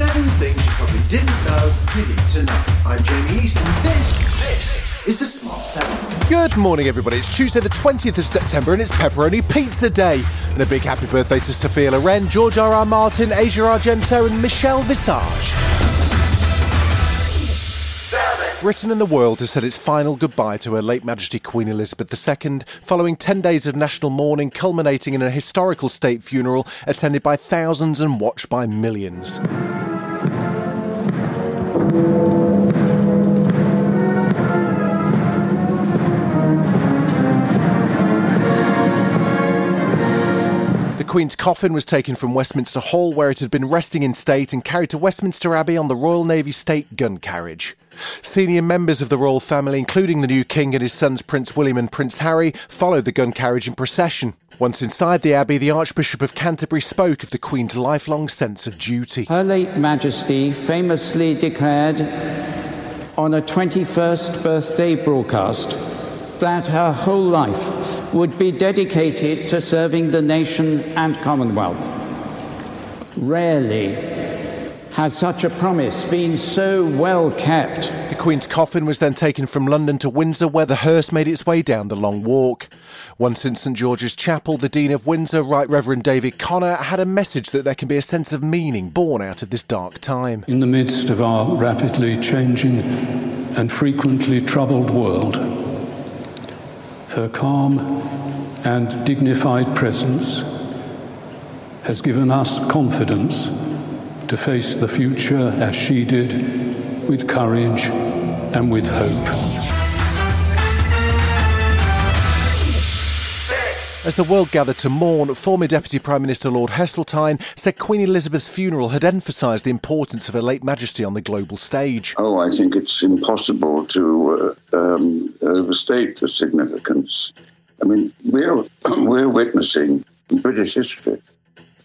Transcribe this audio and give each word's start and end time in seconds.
Seven 0.00 0.24
things 0.38 0.56
you 0.64 0.72
probably 0.72 1.00
didn't 1.08 1.44
know 1.44 1.74
you 1.94 2.06
need 2.06 2.28
to 2.30 2.42
know. 2.44 2.64
I'm 2.86 3.02
Jamie 3.02 3.44
East, 3.44 3.58
and 3.58 3.84
this, 3.84 4.18
this 4.40 5.06
is 5.06 5.18
the 5.18 5.26
Smart 5.26 5.58
Seven. 5.58 6.26
Good 6.26 6.56
morning, 6.56 6.88
everybody. 6.88 7.18
It's 7.18 7.36
Tuesday, 7.36 7.60
the 7.60 7.68
20th 7.68 8.16
of 8.16 8.24
September, 8.24 8.72
and 8.72 8.80
it's 8.80 8.90
Pepperoni 8.92 9.46
Pizza 9.46 9.90
Day. 9.90 10.24
And 10.54 10.62
a 10.62 10.64
big 10.64 10.80
happy 10.80 11.04
birthday 11.04 11.38
to 11.40 11.52
Sophia 11.52 11.90
Loren, 11.90 12.30
George 12.30 12.56
R. 12.56 12.72
R. 12.72 12.86
Martin, 12.86 13.30
Asia 13.30 13.60
Argento, 13.60 14.30
and 14.30 14.40
Michelle 14.40 14.80
Visage. 14.84 15.52
Britain 18.62 18.90
and 18.90 19.00
the 19.02 19.06
world 19.06 19.40
has 19.40 19.50
said 19.50 19.64
its 19.64 19.76
final 19.76 20.16
goodbye 20.16 20.56
to 20.56 20.72
Her 20.76 20.82
late 20.82 21.04
Majesty 21.04 21.38
Queen 21.38 21.68
Elizabeth 21.68 22.10
II, 22.26 22.60
following 22.80 23.16
10 23.16 23.42
days 23.42 23.66
of 23.66 23.76
national 23.76 24.10
mourning, 24.10 24.48
culminating 24.48 25.12
in 25.12 25.20
a 25.20 25.28
historical 25.28 25.90
state 25.90 26.22
funeral 26.22 26.66
attended 26.86 27.22
by 27.22 27.36
thousands 27.36 28.00
and 28.00 28.18
watched 28.18 28.48
by 28.48 28.66
millions. 28.66 29.40
The 31.90 32.29
Queen's 41.10 41.34
coffin 41.34 41.72
was 41.72 41.84
taken 41.84 42.14
from 42.14 42.34
Westminster 42.34 42.78
Hall, 42.78 43.12
where 43.12 43.30
it 43.30 43.40
had 43.40 43.50
been 43.50 43.68
resting 43.68 44.04
in 44.04 44.14
state, 44.14 44.52
and 44.52 44.64
carried 44.64 44.90
to 44.90 44.96
Westminster 44.96 45.56
Abbey 45.56 45.76
on 45.76 45.88
the 45.88 45.96
Royal 45.96 46.24
Navy 46.24 46.52
State 46.52 46.94
gun 46.94 47.18
carriage. 47.18 47.76
Senior 48.22 48.62
members 48.62 49.00
of 49.00 49.08
the 49.08 49.18
royal 49.18 49.40
family, 49.40 49.80
including 49.80 50.20
the 50.20 50.28
new 50.28 50.44
King 50.44 50.72
and 50.72 50.82
his 50.82 50.92
sons 50.92 51.20
Prince 51.20 51.56
William 51.56 51.78
and 51.78 51.90
Prince 51.90 52.18
Harry, 52.18 52.52
followed 52.68 53.06
the 53.06 53.10
gun 53.10 53.32
carriage 53.32 53.66
in 53.66 53.74
procession. 53.74 54.34
Once 54.60 54.80
inside 54.82 55.22
the 55.22 55.34
Abbey, 55.34 55.58
the 55.58 55.72
Archbishop 55.72 56.22
of 56.22 56.36
Canterbury 56.36 56.80
spoke 56.80 57.24
of 57.24 57.30
the 57.30 57.38
Queen's 57.38 57.74
lifelong 57.74 58.28
sense 58.28 58.68
of 58.68 58.78
duty. 58.78 59.24
Her 59.24 59.42
late 59.42 59.76
Majesty 59.76 60.52
famously 60.52 61.34
declared 61.34 62.02
on 63.18 63.34
a 63.34 63.42
21st 63.42 64.44
birthday 64.44 64.94
broadcast 64.94 65.89
that 66.40 66.66
her 66.66 66.92
whole 66.92 67.22
life 67.22 68.12
would 68.12 68.38
be 68.38 68.50
dedicated 68.50 69.48
to 69.48 69.60
serving 69.60 70.10
the 70.10 70.22
nation 70.22 70.80
and 70.96 71.16
Commonwealth. 71.18 71.80
Rarely 73.16 73.94
has 74.92 75.16
such 75.16 75.44
a 75.44 75.50
promise 75.50 76.04
been 76.04 76.36
so 76.36 76.84
well 76.84 77.30
kept. 77.32 77.92
The 78.10 78.16
Queen's 78.18 78.46
coffin 78.46 78.86
was 78.86 78.98
then 78.98 79.14
taken 79.14 79.46
from 79.46 79.66
London 79.66 79.98
to 79.98 80.10
Windsor, 80.10 80.48
where 80.48 80.66
the 80.66 80.76
hearse 80.76 81.12
made 81.12 81.28
its 81.28 81.46
way 81.46 81.62
down 81.62 81.88
the 81.88 81.96
long 81.96 82.22
walk. 82.24 82.68
Once 83.16 83.44
in 83.44 83.54
St 83.54 83.76
George's 83.76 84.16
Chapel, 84.16 84.56
the 84.56 84.68
Dean 84.68 84.90
of 84.90 85.06
Windsor, 85.06 85.42
Right 85.42 85.68
Reverend 85.68 86.02
David 86.02 86.38
Conner, 86.38 86.74
had 86.74 87.00
a 87.00 87.06
message 87.06 87.50
that 87.50 87.64
there 87.64 87.74
can 87.74 87.88
be 87.88 87.96
a 87.96 88.02
sense 88.02 88.32
of 88.32 88.42
meaning 88.42 88.90
born 88.90 89.22
out 89.22 89.42
of 89.42 89.50
this 89.50 89.62
dark 89.62 90.00
time. 90.00 90.44
In 90.48 90.60
the 90.60 90.66
midst 90.66 91.08
of 91.08 91.22
our 91.22 91.54
rapidly 91.54 92.16
changing 92.16 92.80
and 93.56 93.70
frequently 93.70 94.40
troubled 94.40 94.90
world, 94.90 95.59
her 97.10 97.28
calm 97.28 97.78
and 98.64 99.04
dignified 99.04 99.74
presence 99.74 100.42
has 101.82 102.00
given 102.00 102.30
us 102.30 102.70
confidence 102.70 103.48
to 104.28 104.36
face 104.36 104.76
the 104.76 104.86
future 104.86 105.52
as 105.58 105.74
she 105.74 106.04
did, 106.04 106.32
with 107.08 107.28
courage 107.28 107.86
and 108.54 108.70
with 108.70 108.86
hope. 108.86 109.49
As 114.02 114.14
the 114.14 114.24
world 114.24 114.50
gathered 114.50 114.78
to 114.78 114.88
mourn, 114.88 115.34
former 115.34 115.66
Deputy 115.66 115.98
Prime 115.98 116.22
Minister 116.22 116.48
Lord 116.48 116.70
Heseltine 116.70 117.38
said 117.54 117.78
Queen 117.78 118.00
Elizabeth's 118.00 118.48
funeral 118.48 118.88
had 118.88 119.04
emphasised 119.04 119.66
the 119.66 119.70
importance 119.70 120.26
of 120.26 120.32
Her 120.32 120.40
late 120.40 120.64
Majesty 120.64 121.04
on 121.04 121.12
the 121.12 121.20
global 121.20 121.58
stage. 121.58 122.14
Oh, 122.16 122.38
I 122.38 122.48
think 122.48 122.74
it's 122.74 123.02
impossible 123.02 123.84
to 123.88 124.56
uh, 124.72 124.94
um, 124.94 125.34
overstate 125.42 126.18
the 126.18 126.30
significance. 126.30 127.34
I 127.82 127.88
mean, 127.88 128.10
we're, 128.24 128.64
we're 128.96 129.28
witnessing 129.28 130.02
British 130.28 130.72
history 130.72 131.20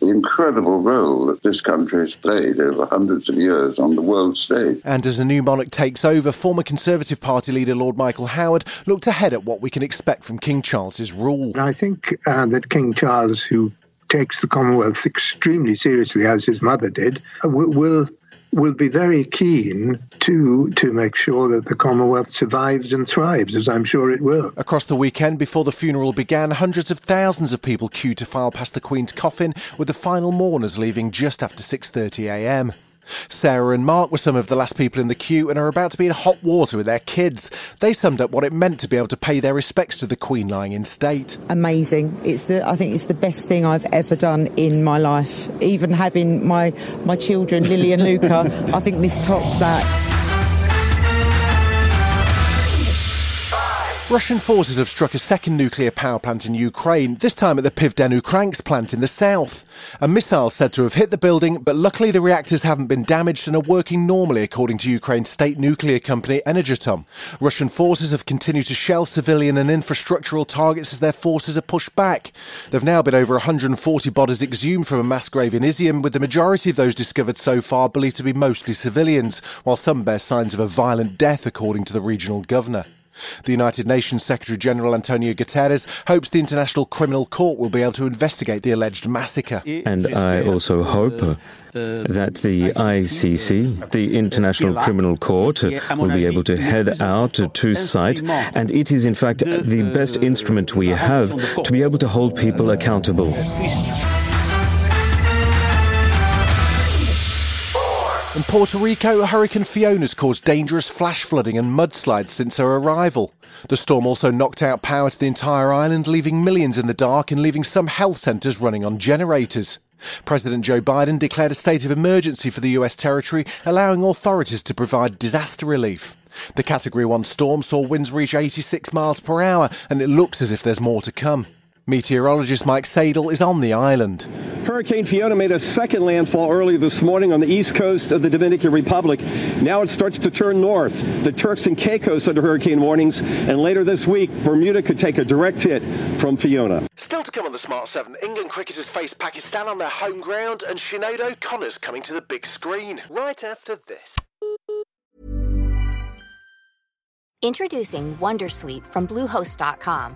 the 0.05 0.11
incredible 0.11 0.79
role 0.79 1.25
that 1.25 1.41
this 1.43 1.61
country 1.61 2.01
has 2.01 2.15
played 2.15 2.59
over 2.59 2.85
hundreds 2.85 3.27
of 3.29 3.35
years 3.35 3.79
on 3.79 3.95
the 3.95 4.01
world 4.01 4.37
stage. 4.37 4.79
And 4.83 5.05
as 5.05 5.17
the 5.17 5.25
new 5.25 5.41
monarch 5.41 5.71
takes 5.71 6.05
over, 6.05 6.31
former 6.31 6.63
Conservative 6.63 7.19
Party 7.19 7.51
leader 7.51 7.75
Lord 7.75 7.97
Michael 7.97 8.27
Howard 8.27 8.65
looked 8.85 9.07
ahead 9.07 9.33
at 9.33 9.43
what 9.43 9.61
we 9.61 9.69
can 9.69 9.81
expect 9.81 10.23
from 10.23 10.37
King 10.37 10.61
Charles's 10.61 11.11
rule. 11.11 11.51
I 11.55 11.71
think 11.71 12.15
uh, 12.27 12.45
that 12.47 12.69
King 12.69 12.93
Charles, 12.93 13.41
who 13.41 13.71
takes 14.09 14.41
the 14.41 14.47
Commonwealth 14.47 15.05
extremely 15.05 15.75
seriously, 15.75 16.25
as 16.25 16.45
his 16.45 16.61
mother 16.61 16.89
did, 16.89 17.21
uh, 17.43 17.49
will, 17.49 18.07
will 18.55 18.73
be 18.73 18.87
very 18.87 19.25
keen 19.25 19.99
to 20.21 20.69
to 20.71 20.93
make 20.93 21.15
sure 21.15 21.47
that 21.49 21.65
the 21.65 21.75
Commonwealth 21.75 22.31
survives 22.31 22.93
and 22.93 23.07
thrives, 23.07 23.53
as 23.53 23.67
I'm 23.67 23.83
sure 23.83 24.09
it 24.09 24.21
will. 24.21 24.51
Across 24.57 24.85
the 24.85 24.95
weekend 24.95 25.37
before 25.37 25.65
the 25.65 25.71
funeral 25.71 26.13
began, 26.13 26.51
hundreds 26.51 26.89
of 26.89 26.99
thousands 26.99 27.51
of 27.53 27.61
people 27.61 27.89
queued 27.89 28.17
to 28.19 28.25
file 28.25 28.51
past 28.51 28.73
the 28.73 28.81
Queen's 28.81 29.11
coffin, 29.11 29.53
with 29.77 29.89
the 29.89 29.93
final 29.93 30.31
mourners 30.31 30.77
leaving 30.77 31.11
just 31.11 31.43
after 31.43 31.61
6:30 31.61 32.25
a.m. 32.29 32.71
Sarah 33.27 33.73
and 33.73 33.85
Mark 33.85 34.11
were 34.11 34.17
some 34.17 34.35
of 34.35 34.47
the 34.47 34.55
last 34.55 34.77
people 34.77 35.01
in 35.01 35.07
the 35.07 35.15
queue 35.15 35.49
and 35.49 35.59
are 35.59 35.67
about 35.67 35.91
to 35.91 35.97
be 35.97 36.05
in 36.05 36.11
hot 36.11 36.37
water 36.43 36.77
with 36.77 36.85
their 36.85 36.99
kids. 36.99 37.49
They 37.79 37.93
summed 37.93 38.21
up 38.21 38.31
what 38.31 38.43
it 38.43 38.53
meant 38.53 38.79
to 38.81 38.87
be 38.87 38.97
able 38.97 39.07
to 39.09 39.17
pay 39.17 39.39
their 39.39 39.53
respects 39.53 39.97
to 39.99 40.07
the 40.07 40.15
Queen 40.15 40.47
lying 40.47 40.71
in 40.71 40.85
state. 40.85 41.37
Amazing. 41.49 42.19
It's 42.23 42.43
the 42.43 42.67
I 42.67 42.75
think 42.75 42.93
it's 42.93 43.05
the 43.05 43.13
best 43.13 43.45
thing 43.45 43.65
I've 43.65 43.85
ever 43.93 44.15
done 44.15 44.47
in 44.57 44.83
my 44.83 44.97
life. 44.97 45.49
Even 45.61 45.91
having 45.91 46.47
my 46.47 46.73
my 47.05 47.15
children, 47.15 47.63
Lily 47.63 47.91
and 47.93 48.03
Luca, 48.03 48.39
I 48.73 48.79
think 48.79 49.01
this 49.01 49.19
tops 49.19 49.57
that. 49.57 50.14
Russian 54.07 54.37
forces 54.37 54.77
have 54.77 54.87
struck 54.87 55.15
a 55.15 55.19
second 55.19 55.57
nuclear 55.57 55.89
power 55.89 56.19
plant 56.19 56.45
in 56.45 56.53
Ukraine, 56.53 57.15
this 57.15 57.33
time 57.33 57.57
at 57.57 57.63
the 57.63 57.71
Pivdennoukrainsk 57.71 58.63
plant 58.63 58.93
in 58.93 59.01
the 59.01 59.07
south. 59.07 59.65
A 59.99 60.07
missile 60.07 60.51
said 60.51 60.73
to 60.73 60.83
have 60.83 60.93
hit 60.93 61.09
the 61.09 61.17
building, 61.17 61.57
but 61.57 61.75
luckily 61.75 62.11
the 62.11 62.21
reactors 62.21 62.61
haven't 62.61 62.85
been 62.85 63.01
damaged 63.01 63.47
and 63.47 63.55
are 63.57 63.61
working 63.61 64.05
normally, 64.05 64.43
according 64.43 64.77
to 64.79 64.91
Ukraine's 64.91 65.29
state 65.29 65.57
nuclear 65.57 65.99
company 65.99 66.39
Energoatom. 66.45 67.05
Russian 67.41 67.67
forces 67.67 68.11
have 68.11 68.27
continued 68.27 68.67
to 68.67 68.75
shell 68.75 69.07
civilian 69.07 69.57
and 69.57 69.71
infrastructural 69.71 70.45
targets 70.45 70.93
as 70.93 70.99
their 70.99 71.11
forces 71.11 71.57
are 71.57 71.61
pushed 71.61 71.95
back. 71.95 72.31
There 72.69 72.79
have 72.79 72.85
now 72.85 73.01
been 73.01 73.15
over 73.15 73.33
140 73.33 74.09
bodies 74.11 74.43
exhumed 74.43 74.85
from 74.85 74.99
a 74.99 75.03
mass 75.03 75.29
grave 75.29 75.55
in 75.55 75.63
Izium, 75.63 76.03
with 76.03 76.13
the 76.13 76.19
majority 76.19 76.69
of 76.69 76.75
those 76.75 76.93
discovered 76.93 77.39
so 77.39 77.59
far 77.59 77.89
believed 77.89 78.17
to 78.17 78.23
be 78.23 78.33
mostly 78.33 78.75
civilians, 78.75 79.39
while 79.63 79.77
some 79.77 80.03
bear 80.03 80.19
signs 80.19 80.53
of 80.53 80.59
a 80.59 80.67
violent 80.67 81.17
death, 81.17 81.47
according 81.47 81.85
to 81.85 81.93
the 81.93 82.01
regional 82.01 82.43
governor. 82.43 82.85
The 83.43 83.51
United 83.51 83.87
Nations 83.87 84.23
Secretary 84.23 84.57
General 84.57 84.95
Antonio 84.95 85.33
Guterres 85.33 85.85
hopes 86.07 86.29
the 86.29 86.39
International 86.39 86.85
Criminal 86.85 87.25
Court 87.25 87.59
will 87.59 87.69
be 87.69 87.81
able 87.81 87.93
to 87.93 88.05
investigate 88.05 88.63
the 88.63 88.71
alleged 88.71 89.07
massacre. 89.07 89.61
And 89.65 90.07
I 90.15 90.45
also 90.45 90.83
hope 90.83 91.17
that 91.73 92.35
the 92.41 92.71
ICC, 92.71 93.91
the 93.91 94.17
International 94.17 94.75
Criminal 94.83 95.17
Court, 95.17 95.63
will 95.63 96.09
be 96.09 96.25
able 96.25 96.43
to 96.43 96.57
head 96.57 97.01
out 97.01 97.33
to 97.53 97.75
site. 97.75 98.21
And 98.55 98.71
it 98.71 98.91
is, 98.91 99.05
in 99.05 99.15
fact, 99.15 99.39
the 99.39 99.91
best 99.93 100.17
instrument 100.17 100.75
we 100.75 100.89
have 100.89 101.31
to 101.63 101.71
be 101.71 101.81
able 101.83 101.97
to 101.99 102.07
hold 102.07 102.35
people 102.35 102.71
accountable. 102.71 103.33
In 108.35 108.43
Puerto 108.43 108.77
Rico, 108.77 109.25
Hurricane 109.25 109.63
Fiona's 109.63 110.13
caused 110.13 110.43
dangerous 110.43 110.89
flash 110.89 111.23
flooding 111.23 111.57
and 111.57 111.71
mudslides 111.71 112.27
since 112.27 112.57
her 112.57 112.75
arrival. 112.75 113.33
The 113.69 113.77
storm 113.77 114.05
also 114.05 114.29
knocked 114.29 114.61
out 114.61 114.81
power 114.81 115.09
to 115.09 115.17
the 115.17 115.25
entire 115.25 115.71
island, 115.71 116.05
leaving 116.05 116.43
millions 116.43 116.77
in 116.77 116.87
the 116.87 116.93
dark 116.93 117.31
and 117.31 117.41
leaving 117.41 117.63
some 117.63 117.87
health 117.87 118.17
centres 118.17 118.59
running 118.59 118.83
on 118.83 118.99
generators. 118.99 119.79
President 120.25 120.65
Joe 120.65 120.81
Biden 120.81 121.17
declared 121.17 121.53
a 121.53 121.55
state 121.55 121.85
of 121.85 121.91
emergency 121.91 122.49
for 122.49 122.59
the 122.59 122.71
US 122.71 122.97
territory, 122.97 123.45
allowing 123.65 124.03
authorities 124.03 124.63
to 124.63 124.73
provide 124.73 125.17
disaster 125.17 125.65
relief. 125.65 126.17
The 126.55 126.63
Category 126.63 127.05
1 127.05 127.23
storm 127.23 127.61
saw 127.61 127.87
winds 127.87 128.11
reach 128.11 128.35
86 128.35 128.91
miles 128.91 129.21
per 129.21 129.41
hour, 129.41 129.69
and 129.89 130.01
it 130.01 130.09
looks 130.09 130.41
as 130.41 130.51
if 130.51 130.61
there's 130.61 130.81
more 130.81 131.01
to 131.03 131.11
come. 131.13 131.45
Meteorologist 131.87 132.65
Mike 132.65 132.87
Seidel 132.87 133.29
is 133.29 133.41
on 133.41 133.61
the 133.61 133.73
island. 133.73 134.23
Hurricane 134.65 135.03
Fiona 135.05 135.35
made 135.35 135.51
a 135.51 135.59
second 135.59 136.03
landfall 136.03 136.51
early 136.51 136.77
this 136.77 137.03
morning 137.03 137.31
on 137.31 137.41
the 137.41 137.47
east 137.47 137.75
coast 137.75 138.11
of 138.11 138.23
the 138.23 138.29
Dominican 138.29 138.71
Republic. 138.71 139.21
Now 139.61 139.83
it 139.83 139.89
starts 139.89 140.17
to 140.17 140.31
turn 140.31 140.59
north. 140.61 140.99
The 141.23 141.31
Turks 141.31 141.67
and 141.67 141.77
Caicos 141.77 142.27
under 142.27 142.41
hurricane 142.41 142.81
warnings, 142.81 143.21
and 143.21 143.59
later 143.59 143.83
this 143.83 144.07
week, 144.07 144.31
Bermuda 144.43 144.81
could 144.81 144.97
take 144.97 145.19
a 145.19 145.23
direct 145.23 145.61
hit 145.61 145.83
from 146.19 146.37
Fiona. 146.37 146.87
Still 146.97 147.23
to 147.23 147.29
come 147.29 147.45
on 147.45 147.51
the 147.51 147.59
Smart 147.59 147.87
7, 147.87 148.15
England 148.23 148.49
cricketers 148.49 148.89
face 148.89 149.13
Pakistan 149.13 149.67
on 149.67 149.77
their 149.77 149.87
home 149.87 150.21
ground, 150.21 150.63
and 150.67 150.79
Sinead 150.79 151.19
O'Connor's 151.19 151.77
coming 151.77 152.01
to 152.01 152.13
the 152.13 152.21
big 152.21 152.47
screen 152.47 152.99
right 153.11 153.43
after 153.43 153.77
this. 153.87 154.15
Introducing 157.43 158.17
Wondersuite 158.17 158.87
from 158.87 159.07
Bluehost.com. 159.07 160.15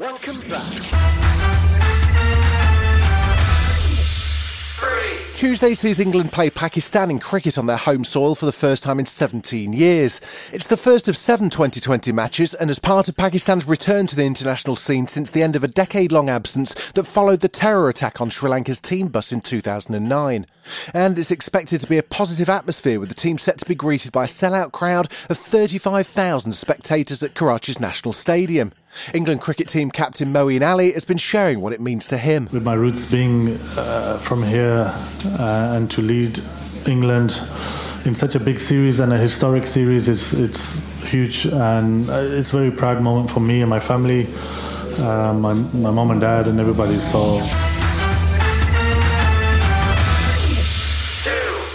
Welcome 0.00 0.40
back. 0.48 0.72
Tuesday 5.34 5.74
sees 5.74 6.00
England 6.00 6.32
play 6.32 6.48
Pakistan 6.48 7.10
in 7.10 7.20
cricket 7.20 7.58
on 7.58 7.66
their 7.66 7.76
home 7.76 8.04
soil 8.04 8.34
for 8.34 8.46
the 8.46 8.50
first 8.50 8.82
time 8.82 8.98
in 8.98 9.04
17 9.04 9.74
years. 9.74 10.22
It's 10.54 10.68
the 10.68 10.78
first 10.78 11.06
of 11.06 11.18
seven 11.18 11.50
2020 11.50 12.12
matches 12.12 12.54
and 12.54 12.70
as 12.70 12.78
part 12.78 13.10
of 13.10 13.16
Pakistan's 13.18 13.68
return 13.68 14.06
to 14.06 14.16
the 14.16 14.24
international 14.24 14.74
scene 14.74 15.06
since 15.06 15.28
the 15.28 15.42
end 15.42 15.54
of 15.54 15.62
a 15.62 15.68
decade 15.68 16.12
long 16.12 16.30
absence 16.30 16.72
that 16.92 17.04
followed 17.04 17.40
the 17.40 17.48
terror 17.48 17.90
attack 17.90 18.22
on 18.22 18.30
Sri 18.30 18.48
Lanka's 18.48 18.80
team 18.80 19.08
bus 19.08 19.32
in 19.32 19.42
2009. 19.42 20.46
And 20.94 21.18
it's 21.18 21.30
expected 21.30 21.82
to 21.82 21.86
be 21.86 21.98
a 21.98 22.02
positive 22.02 22.48
atmosphere 22.48 22.98
with 22.98 23.10
the 23.10 23.14
team 23.14 23.36
set 23.36 23.58
to 23.58 23.66
be 23.66 23.74
greeted 23.74 24.12
by 24.12 24.24
a 24.24 24.28
sellout 24.28 24.72
crowd 24.72 25.12
of 25.28 25.36
35,000 25.36 26.52
spectators 26.52 27.22
at 27.22 27.34
Karachi's 27.34 27.78
National 27.78 28.14
Stadium. 28.14 28.72
England 29.14 29.40
cricket 29.40 29.68
team 29.68 29.90
captain 29.90 30.32
Moeen 30.32 30.62
Ali 30.66 30.92
has 30.92 31.04
been 31.04 31.18
sharing 31.18 31.60
what 31.60 31.72
it 31.72 31.80
means 31.80 32.06
to 32.08 32.18
him. 32.18 32.48
With 32.52 32.64
my 32.64 32.74
roots 32.74 33.04
being 33.04 33.56
uh, 33.76 34.18
from 34.18 34.42
here 34.42 34.92
uh, 35.38 35.74
and 35.76 35.90
to 35.92 36.02
lead 36.02 36.40
England 36.86 37.30
in 38.04 38.14
such 38.14 38.34
a 38.34 38.40
big 38.40 38.60
series 38.60 39.00
and 39.00 39.12
a 39.12 39.18
historic 39.18 39.66
series, 39.66 40.08
it's, 40.08 40.32
it's 40.32 40.80
huge 41.04 41.46
and 41.46 42.08
uh, 42.08 42.14
it's 42.22 42.52
a 42.52 42.56
very 42.56 42.70
proud 42.70 43.02
moment 43.02 43.30
for 43.30 43.40
me 43.40 43.60
and 43.60 43.70
my 43.70 43.80
family, 43.80 44.26
uh, 44.98 45.34
my, 45.34 45.52
my 45.54 45.90
mom 45.90 46.10
and 46.10 46.20
dad 46.20 46.48
and 46.48 46.58
everybody. 46.58 46.98
So. 46.98 47.40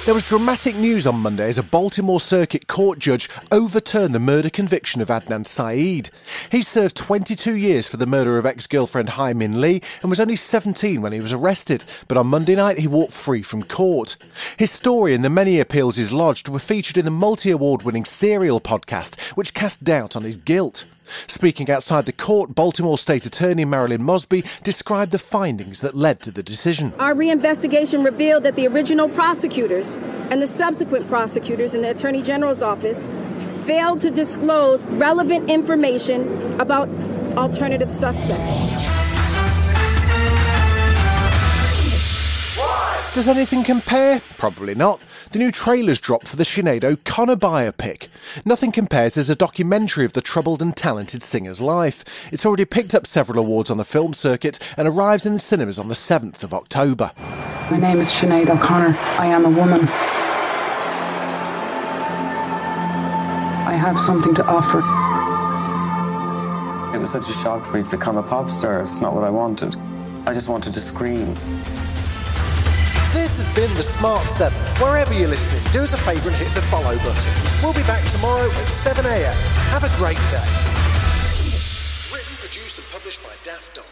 There 0.06 0.14
was 0.14 0.24
dramatic 0.24 0.76
news 0.76 1.08
on 1.08 1.16
Monday 1.16 1.48
as 1.48 1.58
a 1.58 1.64
Baltimore 1.64 2.20
Circuit 2.20 2.68
Court 2.68 3.00
judge 3.00 3.28
overturned 3.52 4.14
the 4.14 4.20
murder 4.20 4.52
conviction 4.52 5.02
of 5.02 5.08
Adnan 5.08 5.48
Syed. 5.48 6.12
He 6.52 6.62
served 6.62 6.96
22 6.96 7.56
years 7.56 7.88
for 7.88 7.98
the 7.98 8.06
murder 8.06 8.38
of 8.38 8.46
ex 8.46 8.68
girlfriend 8.68 9.10
Hae 9.10 9.34
Min 9.34 9.60
Lee 9.60 9.82
and 10.04 10.12
was 10.12 10.20
only 10.20 10.36
17 10.36 11.02
when 11.02 11.12
he 11.12 11.20
was 11.20 11.34
arrested, 11.34 11.86
but 12.08 12.18
on 12.18 12.28
Monday 12.28 12.54
night 12.54 12.78
he 12.78 12.88
walked 12.88 13.14
free 13.14 13.42
from 13.42 13.64
court. 13.64 14.16
His 14.58 14.70
story 14.70 15.16
and 15.16 15.24
the 15.24 15.30
many 15.32 15.60
appeals 15.60 15.96
he's 15.96 16.12
lodged 16.12 16.50
were 16.50 16.60
featured 16.60 16.98
in 16.98 17.06
the 17.06 17.10
multi 17.10 17.50
award 17.50 17.82
winning 17.82 18.06
Serial 18.06 18.62
podcast, 18.62 19.20
which 19.32 19.56
cast 19.56 19.84
doubt 19.84 20.16
on 20.16 20.22
his 20.22 20.38
guilt. 20.38 20.86
Speaking 21.28 21.70
outside 21.70 22.06
the 22.06 22.12
court, 22.12 22.56
Baltimore 22.56 22.98
State 22.98 23.26
Attorney 23.26 23.66
Marilyn 23.66 24.04
Mosby 24.04 24.44
described 24.64 25.12
the 25.12 25.20
findings 25.20 25.82
that 25.82 25.96
led 25.96 26.20
to 26.22 26.32
the 26.32 26.44
decision. 26.44 26.94
Our 27.00 27.14
reinvestigation 27.14 28.04
revealed 28.04 28.44
that 28.44 28.56
the 28.56 28.68
original 28.68 29.10
prosecutors 29.10 29.98
and 30.30 30.42
the 30.42 30.48
subsequent 30.48 31.08
prosecutors 31.08 31.76
in 31.76 31.82
the 31.82 31.92
Attorney 31.92 32.22
General's 32.22 32.62
office 32.62 33.08
failed 33.66 34.02
to 34.02 34.12
disclose 34.12 34.86
relevant 34.86 35.50
information 35.50 36.60
about 36.60 36.88
alternative 37.36 37.92
suspects. 37.92 38.95
Does 43.16 43.30
anything 43.30 43.64
compare? 43.64 44.22
Probably 44.38 44.76
not. 44.76 45.02
The 45.32 45.40
new 45.40 45.50
trailer's 45.50 46.02
dropped 46.02 46.28
for 46.28 46.36
the 46.36 46.44
Sinead 46.44 46.84
O'Connor 46.84 47.38
biopic. 47.38 48.10
Nothing 48.44 48.74
Compares 48.74 49.16
is 49.16 49.30
a 49.30 49.38
documentary 49.38 50.04
of 50.04 50.12
the 50.12 50.20
troubled 50.20 50.62
and 50.62 50.76
talented 50.76 51.24
singer's 51.24 51.62
life. 51.62 52.04
It's 52.34 52.46
already 52.46 52.66
picked 52.66 52.94
up 52.94 53.08
several 53.08 53.40
awards 53.40 53.72
on 53.72 53.78
the 53.78 53.86
film 53.86 54.14
circuit 54.14 54.60
and 54.76 54.86
arrives 54.86 55.26
in 55.26 55.32
the 55.32 55.40
cinemas 55.40 55.80
on 55.80 55.88
the 55.88 55.94
7th 55.94 56.44
of 56.44 56.54
October. 56.54 57.12
My 57.72 57.78
name 57.80 58.02
is 58.02 58.10
Sinead 58.10 58.50
O'Connor. 58.50 58.98
I 58.98 59.28
am 59.28 59.46
a 59.46 59.50
woman. 59.50 59.88
I 63.66 63.76
have 63.80 63.98
something 63.98 64.36
to 64.36 64.46
offer. 64.46 64.80
It 66.94 67.00
was 67.00 67.14
such 67.14 67.30
a 67.30 67.34
shock 67.42 67.66
for 67.66 67.78
me 67.78 67.84
to 67.84 67.92
become 67.92 68.18
a 68.18 68.24
pop 68.24 68.50
star. 68.50 68.82
It's 68.82 69.00
not 69.00 69.14
what 69.14 69.24
I 69.24 69.30
wanted. 69.30 69.74
I 70.26 70.34
just 70.34 70.50
wanted 70.50 70.74
to 70.74 70.82
scream. 70.82 71.34
This 73.16 73.38
has 73.38 73.48
been 73.56 73.74
The 73.76 73.82
Smart 73.82 74.28
7. 74.28 74.54
Wherever 74.84 75.14
you're 75.14 75.30
listening, 75.30 75.64
do 75.72 75.84
us 75.84 75.94
a 75.94 75.98
favour 75.98 76.28
and 76.28 76.38
hit 76.38 76.54
the 76.54 76.62
follow 76.64 76.98
button. 76.98 77.32
We'll 77.64 77.74
be 77.74 77.88
back 77.88 78.04
tomorrow 78.12 78.52
at 78.52 78.68
7am. 78.68 79.32
Have 79.72 79.86
a 79.86 79.92
great 79.96 80.20
day. 80.28 80.44
Written, 82.12 82.36
produced, 82.36 82.78
and 82.78 82.86
published 82.92 83.24
by 83.24 83.32
Daft. 83.42 83.85